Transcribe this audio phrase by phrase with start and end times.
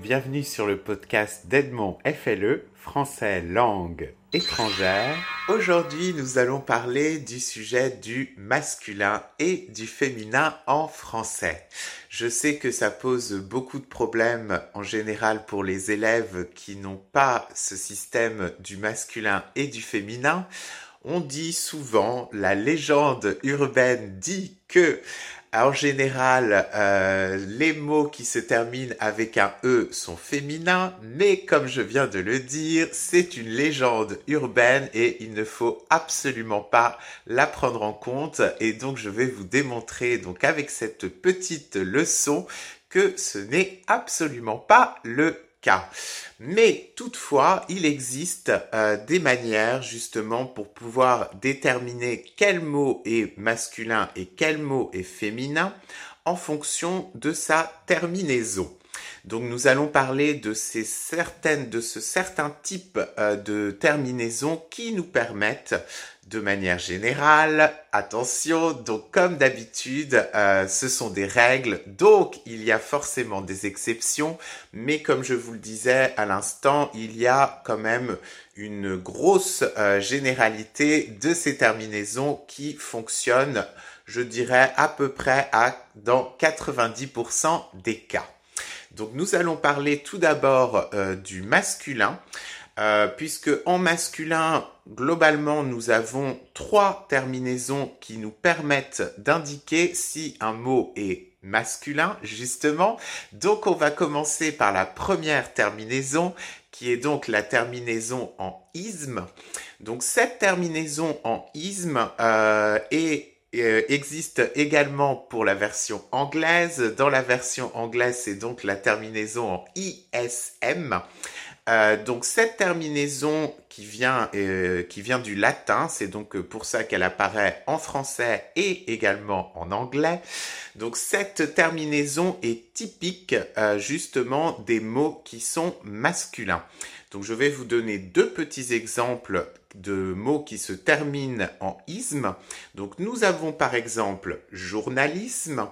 [0.00, 5.14] bienvenue sur le podcast d'Edmond FLE, français langue étrangère.
[5.50, 11.66] Aujourd'hui, nous allons parler du sujet du masculin et du féminin en français.
[12.08, 17.02] Je sais que ça pose beaucoup de problèmes en général pour les élèves qui n'ont
[17.12, 20.46] pas ce système du masculin et du féminin.
[21.04, 25.00] On dit souvent, la légende urbaine dit que
[25.52, 31.66] en général, euh, les mots qui se terminent avec un E sont féminins, mais comme
[31.66, 36.98] je viens de le dire, c'est une légende urbaine et il ne faut absolument pas
[37.26, 38.40] la prendre en compte.
[38.60, 42.46] Et donc, je vais vous démontrer, donc avec cette petite leçon,
[42.88, 45.36] que ce n'est absolument pas le
[46.38, 54.08] mais toutefois, il existe euh, des manières justement pour pouvoir déterminer quel mot est masculin
[54.16, 55.74] et quel mot est féminin
[56.24, 58.74] en fonction de sa terminaison.
[59.24, 64.92] Donc nous allons parler de ces certaines, de ce certain type euh, de terminaison qui
[64.92, 65.74] nous permettent
[66.30, 72.70] de manière générale, attention, donc comme d'habitude, euh, ce sont des règles, donc il y
[72.70, 74.38] a forcément des exceptions,
[74.72, 78.16] mais comme je vous le disais à l'instant, il y a quand même
[78.54, 83.66] une grosse euh, généralité de ces terminaisons qui fonctionnent,
[84.06, 88.26] je dirais, à peu près à, dans 90% des cas.
[88.92, 92.18] Donc nous allons parler tout d'abord euh, du masculin.
[92.78, 100.52] Euh, puisque en masculin, globalement, nous avons trois terminaisons qui nous permettent d'indiquer si un
[100.52, 102.96] mot est masculin, justement.
[103.32, 106.34] Donc, on va commencer par la première terminaison,
[106.70, 109.26] qui est donc la terminaison en isme.
[109.80, 112.78] Donc, cette terminaison en isme euh,
[113.56, 116.94] euh, existe également pour la version anglaise.
[116.96, 121.00] Dans la version anglaise, c'est donc la terminaison en ISM.
[121.68, 126.84] Euh, donc cette terminaison qui vient, euh, qui vient du latin, c'est donc pour ça
[126.84, 130.20] qu'elle apparaît en français et également en anglais.
[130.76, 133.34] Donc cette terminaison est typique
[133.78, 136.64] justement des mots qui sont masculins.
[137.10, 142.34] Donc je vais vous donner deux petits exemples de mots qui se terminent en isme.
[142.74, 145.66] Donc nous avons par exemple journalisme.